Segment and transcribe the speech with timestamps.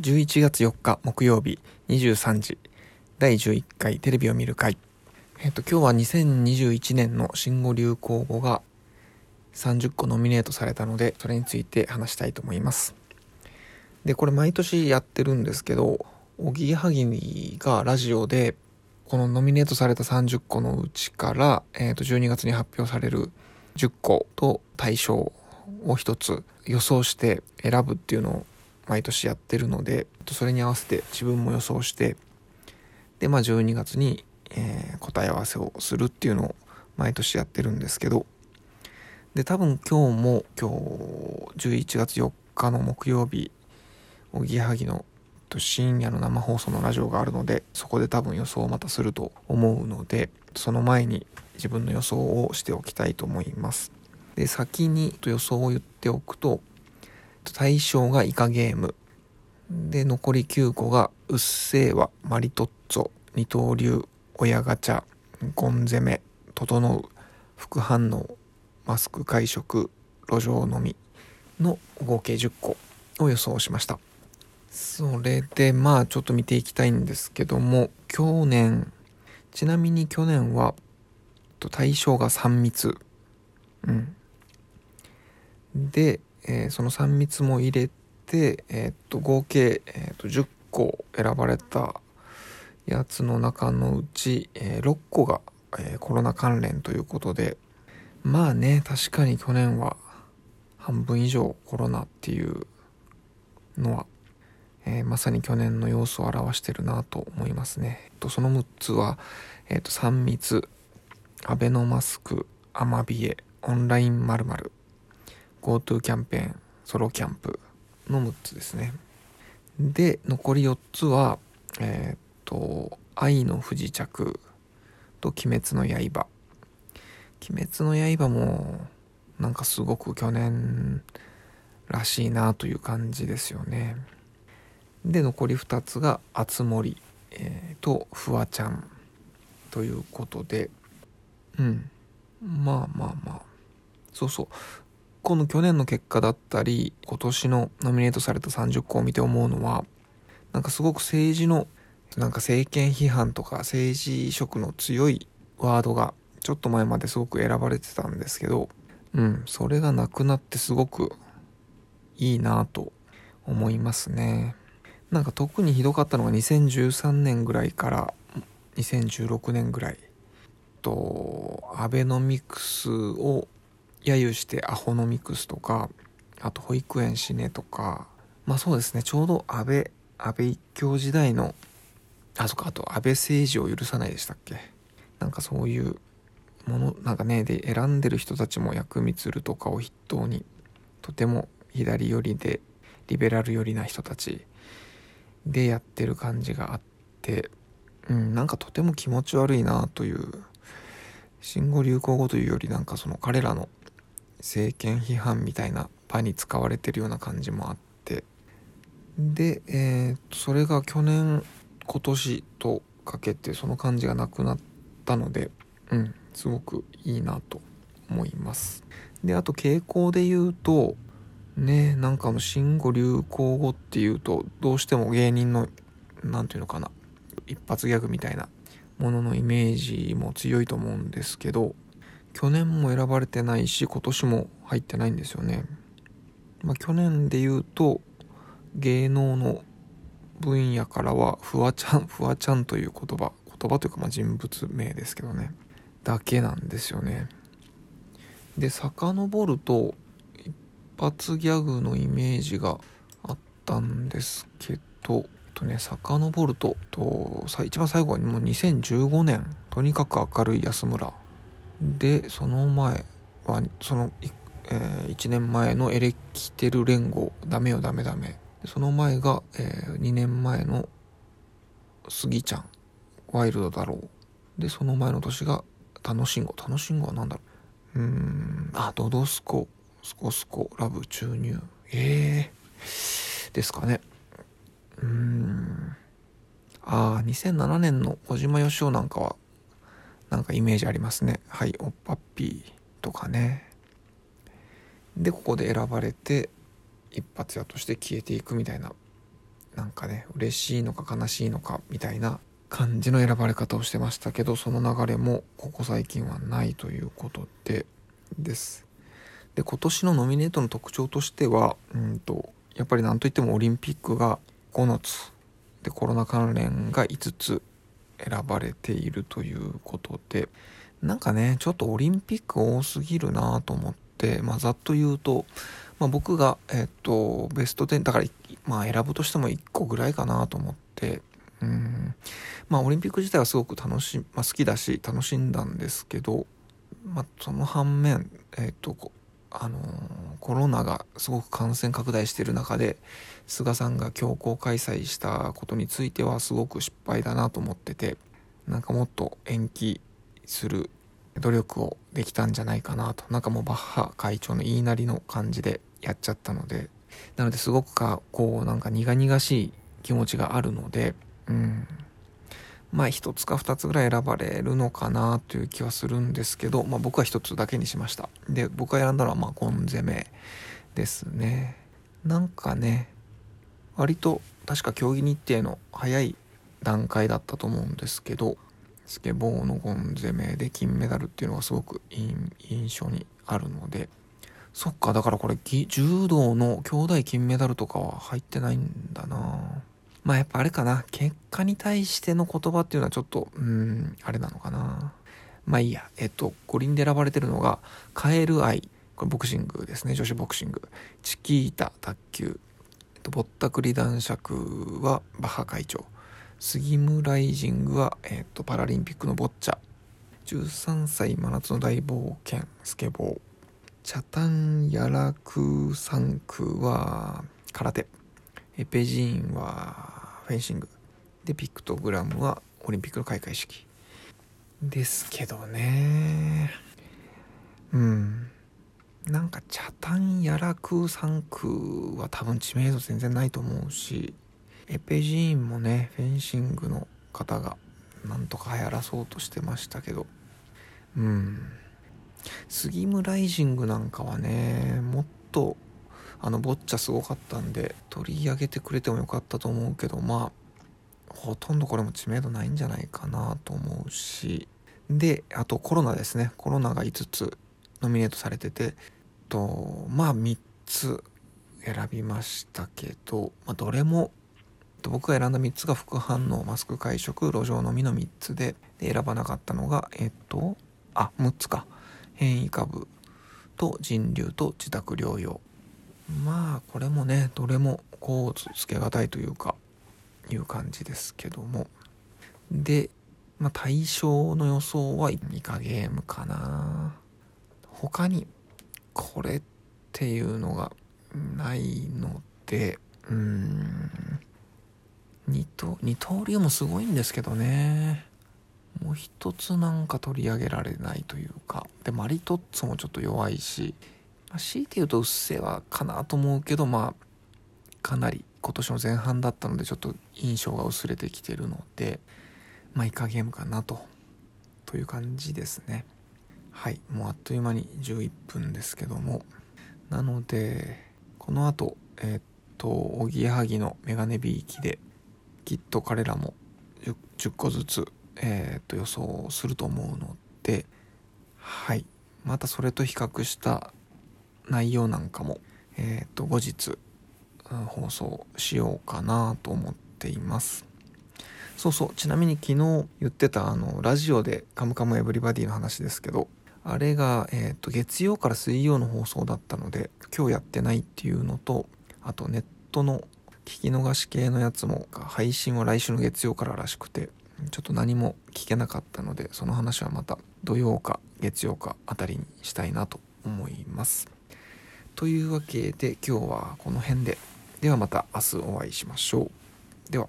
[0.00, 2.56] 11月4日木曜日23時
[3.18, 4.78] 第11回テレビを見る会。
[5.42, 8.62] えっ、と今日は2021年の新語・流行語が
[9.54, 12.94] 30個ノミネートされたのでそれについて話したいと思います。
[14.04, 16.06] でこれ毎年やってるんですけど
[16.38, 18.54] おぎやはぎがラジオで
[19.08, 23.32] このノミネートされた30個のうちから、えー、と12月に発表される
[23.74, 25.32] 10個と対象を
[25.86, 28.46] 1つ予想して選ぶっていうのを
[28.88, 32.16] 毎年やってるのでそれに合わせて自分も予想して
[33.20, 36.54] でまあ12月に、えー、答え合わせをするっていうのを
[36.96, 38.26] 毎年やってるんですけど
[39.34, 40.70] で多分今日も今
[41.56, 43.50] 日11月4日の木曜日
[44.32, 45.04] おぎやはぎの
[45.56, 53.90] 深夜の生放送のラジオがあるのでそこで多分予想をまたすると思うのでその前に自分の予想をしておきたいと思います。
[54.36, 56.60] で先に予想を言っておくと
[57.52, 58.94] 対象がイカゲーム。
[59.70, 65.02] で、残り9個が、うっせぇわ、マリトッツォ、二刀流、親ガチャ、
[65.54, 66.22] ゴン攻め、
[66.54, 67.08] 整う、
[67.56, 68.36] 副反応、
[68.86, 69.90] マスク会食、
[70.30, 70.96] 路上飲み
[71.60, 72.76] の合計10個
[73.18, 73.98] を予想しました。
[74.70, 78.92] それで、まあちょっと見ていきたいんですけども、去年、
[79.52, 80.74] ちなみに去年は、
[81.70, 82.96] 対象が3密。
[83.82, 84.14] うん。
[85.74, 87.90] で、えー、その3密も入れ
[88.26, 92.00] て、えー、っと合計、えー、っと10個選ばれた
[92.86, 95.42] やつの中のうち、え6個が、
[95.78, 97.58] えコロナ関連ということで
[98.22, 99.98] まあね確かに去年は
[100.78, 102.66] 半分以上コロナっていう
[103.76, 104.06] のは、
[104.86, 108.00] えまさに去年の様子を表してるなと思いますね。
[108.06, 109.18] えっと、その6つは、
[109.68, 110.66] えっと、3密
[111.44, 114.72] アベノマスクアマビエオンライン〇〇
[115.62, 117.58] GoTo キャンペーン、ソロキャンプ
[118.08, 118.94] の6つですね。
[119.78, 121.38] で、残り4つは、
[121.80, 124.38] えー、っと、愛の不時着
[125.20, 126.26] と鬼滅の刃。
[127.50, 128.86] 鬼滅の刃も、
[129.38, 131.02] なんかすごく去年
[131.86, 133.96] らしいなという感じですよね。
[135.04, 136.96] で、残り2つが、あつ森、
[137.30, 138.88] えー、と、フワちゃん
[139.70, 140.70] ということで、
[141.58, 141.90] うん。
[142.42, 143.42] まあまあまあ。
[144.12, 144.46] そうそう。
[145.22, 149.84] この去年の結果だったり今年のノミネートされた30個を見て思うのは
[150.52, 151.66] なんかすごく政治の
[152.16, 158.68] なんか政権批判とか政治色の強いワードがちょっと前まですごく選ばれてたんですけど
[159.14, 161.12] うんそれがなくなってすごく
[162.16, 162.92] いいなと
[163.46, 164.54] 思いますね。
[165.10, 168.14] なんか特にひどかったのが2013年ぐらいから
[168.76, 169.98] 2016年ぐらい
[170.82, 173.48] とアベノミクスを
[174.04, 175.90] 揶揄してアホノミクスとか
[176.40, 178.06] あと保育園死ねとか
[178.46, 181.54] まあそうですねちょうど安倍安倍一強時代の
[182.38, 184.56] あそっかあと安倍政治を許さないでしたっけ？
[185.18, 185.96] なんかそういう
[186.66, 190.44] ものなんかねで選んでる人たちも薬味鶴とかを筆頭に
[191.02, 192.60] とても左寄りで
[193.08, 194.44] リベラル寄りな人たち
[195.46, 196.80] でやってる感じがあっ
[197.22, 197.50] て
[198.08, 200.30] うんなんかとても気持ち悪いなという
[201.40, 203.68] 新語・流行語というよりなんかその彼らの
[204.38, 208.24] 政権批判みたいな場に使われてるような感じもあって。
[209.18, 211.42] で、えー、それが去年
[211.86, 214.58] 今年とかけてその感じがなくなっ
[215.04, 215.50] たので
[215.90, 217.60] うんすごくいいなと
[218.10, 218.84] 思います。
[219.24, 220.94] であと傾向で言うと
[221.56, 225.68] ねなんかの新語・流行語っていうとどうしても芸人の
[226.22, 226.90] 何て言うのかな
[227.46, 228.48] 一発ギャグみたいな
[228.98, 229.76] もののイメー
[230.08, 231.74] ジも強いと思うんですけど
[232.38, 235.64] 去年も選ばれてないし今年も入ってないんですよね。
[236.62, 238.00] まあ、去年で言うと
[238.76, 239.64] 芸能の
[240.38, 245.52] 分野からはフワちゃん フワちゃんという言葉言葉というかま人物名ですけどね
[246.04, 247.28] だけなんですよね。
[248.56, 249.96] で遡ると
[250.36, 250.54] 一
[250.96, 252.78] 発ギャグのイメージが
[253.24, 261.12] あったんですけどとね遡るとと一番最後はもう2015年とにかく明るい安村
[261.80, 263.04] でその前
[263.44, 264.12] はその、
[264.70, 268.38] えー、1年前のエレキテル連合ダメよダメダメ。
[268.64, 270.88] その前が、えー、2年前の
[272.08, 272.64] スギちゃん
[273.28, 273.94] ワイルドだろ
[274.58, 274.60] う。
[274.60, 275.62] でその前の年が
[276.02, 277.42] 楽しんご楽しんごは何だろ
[277.94, 277.98] う。
[278.00, 278.70] うーん。
[278.74, 279.68] あドドスコ。
[280.02, 280.70] スコスコ。
[280.78, 281.60] ラブ注入。
[281.92, 284.00] ええー、ですかね。
[284.98, 285.96] うーん。
[286.82, 289.36] ああ2007年の小島よしおなんかは
[290.30, 291.40] なんかイメージありますね。
[291.48, 292.72] はいおっぱっぴー
[293.02, 293.68] とかね。
[295.16, 296.48] でここで選ばれて
[297.10, 298.92] 一発屋として消えていくみたいな
[299.74, 302.38] なんかね嬉しいのか悲しいのかみたいな
[302.68, 307.86] 感じの選ばれ方をしてましたけどその流れもここ最近はないということで
[308.38, 308.86] です。
[309.54, 314.38] で今年のノミネートの特徴としてはうんとやっぱり何といってもオリンピックが
[314.72, 315.32] 9つ
[315.82, 317.62] でコロナ関連が5つ。
[318.18, 320.48] 選ばれているということで
[321.02, 325.46] なんかねちょっとオリンピック多すぎるなと思って、まあ、ざっと言うと、
[325.98, 328.24] まあ、僕が、えっと、ベスト10だから、
[328.66, 331.22] まあ、選ぶとしても1個ぐらいかなと思って
[331.60, 332.14] うん。
[332.68, 336.46] まあオリンピック自体はすごく楽し、まあ、好きだし楽しんだんですけど、
[337.04, 338.96] まあ、その反面、えっと
[339.60, 339.78] あの
[340.38, 342.96] コロナがすごく感染拡大している中で
[343.48, 348.16] 菅さんが強行開催したことについてはすごく失敗だなと思ってて
[348.68, 350.00] なんかもっと延期
[350.46, 350.90] する
[351.40, 353.24] 努力をできたんじゃないかなと。
[353.30, 356.90] なんかもうバッハ会長の言いなりの感じでやっちゃったので。
[357.36, 359.72] なのですごくかこうなんか苦々しい
[360.02, 361.14] 気持ちがあるので
[361.46, 361.86] うん。
[362.92, 368.28] まあ一つか二つぐらい選ばれるのかなという気はするんですけど、まあ僕は一つだけにしました。
[368.48, 370.26] で、僕が選んだのはまあゴン攻め
[370.94, 371.76] ですね。
[372.24, 373.08] なんかね、
[373.96, 376.34] 割と確か競技日程の早い
[376.82, 378.56] 段階だったと思うんですけど、
[379.06, 384.08] スケボーのゴン攻めで金メダルっていうのがすごく印象にあるので、
[384.74, 389.82] そっか、だからこれ柔道の兄弟金メダルとかは入ってないんだな
[390.24, 395.12] まあやっぱあれかな、結果に対しての言葉っていうのはちょっと、うん、あれなのかな。
[395.66, 397.78] まあいいや、えっと、五輪で選ばれてるのが、
[398.14, 400.88] カエル愛、これボクシングですね、女子ボクシング。
[401.22, 402.60] チキータ、卓球。
[403.16, 406.04] えっと、ぼったくり男爵はバッハ会長。
[406.60, 409.78] スギムライジングは、えっと、パラリンピックのボッチャ。
[410.46, 413.40] 13歳真夏の大冒険、スケボー。
[414.04, 418.06] チャタンヤラク3区は空手。
[418.78, 420.88] エペジーンはフェンシング
[421.48, 423.86] でピクトグラムはオリンピックの開会式。
[424.82, 426.70] ですけどね。
[427.90, 428.50] うん。
[429.24, 434.34] なんかチャタンヤラク3区は多分知名度全然ないと思うし
[434.88, 437.78] エペジーンもねフェンシングの方が
[438.26, 440.26] なんとか流行らそうとしてましたけど。
[441.16, 441.58] うん。
[442.68, 445.78] スギムライジングなんかはねもっと
[446.42, 450.57] あのボッチャすごかったんで取り上げてくれてもよかったと思うけどまあ
[451.38, 454.68] ほとんどこれも知名度ないんじゃないかなと思うし。
[455.08, 456.52] であとコロナですね。
[456.56, 457.56] コロナが5つ
[458.02, 458.94] ノミネートされてて。
[459.48, 461.24] とまあ3つ
[461.82, 464.30] 選びましたけど、まあ、どれも
[465.02, 470.76] 僕が選んだ3つが副反応マスク会食路上飲みの3つでで選ばなかったのがえっと
[471.14, 471.86] あ6つか。
[472.34, 473.08] 変異株
[473.76, 475.60] と人流と自宅療養。
[476.44, 479.74] まあこれもねどれもこうつけがたいというか。
[480.50, 481.86] いう感じですけども。
[482.70, 483.10] で、
[483.58, 487.14] まあ、対象の予想はイカゲームかな。
[487.88, 488.46] 他に
[489.12, 489.62] これっ
[490.12, 490.92] ていうのが
[491.56, 492.98] ないので
[493.28, 494.10] うん。
[495.48, 498.26] 二刀二刀流もすごいんですけどね。
[499.02, 501.86] もう一つなんか取り上げられないというか。
[502.04, 503.94] でマリトッツォもちょっと弱いし。
[504.50, 507.26] まあ、強いて言うとうっせぇわかなと思うけどまあ
[508.02, 512.20] かなり今年の前半だったのでちょっと印象が薄れてきてるので
[512.94, 514.00] まあイカゲームかなと
[514.86, 516.06] という感じですね。
[516.70, 519.42] はいもうあっという間に11分ですけども。
[520.10, 521.04] なので
[521.38, 522.42] この後えー、っ
[522.78, 524.98] とおぎやはぎのメガネビーキで
[525.66, 526.54] きっと彼らも
[527.02, 530.86] 10, 10個ずつ、えー、っと予想すると思うので
[531.56, 532.06] はい
[532.44, 533.92] またそれと比較した
[534.70, 535.58] 内容なんかも、
[535.96, 536.98] えっ、と、後日、
[537.76, 540.84] 放送しようかなと思っています。
[541.76, 546.48] そうそう、ちなみに昨日言ってたあの、ラジオでカムカムエブリバディの話ですけど、
[546.84, 551.86] あれが、えっ、ー、と、月曜から水曜の放送だったので、今日やってないっていうのと、
[552.22, 553.20] あとネットの
[553.64, 557.28] 聞き逃し系のやつも、配信は来週の月曜かららしくて、
[557.70, 564.28] ちょっと何も聞けなかったので、その話はまた土曜か月曜かあたりにしたいなと思います。
[565.14, 567.38] というわけで今日はこの辺で。
[567.80, 569.50] ではまた明日お会いしましょ
[570.08, 570.12] う。
[570.12, 570.28] では。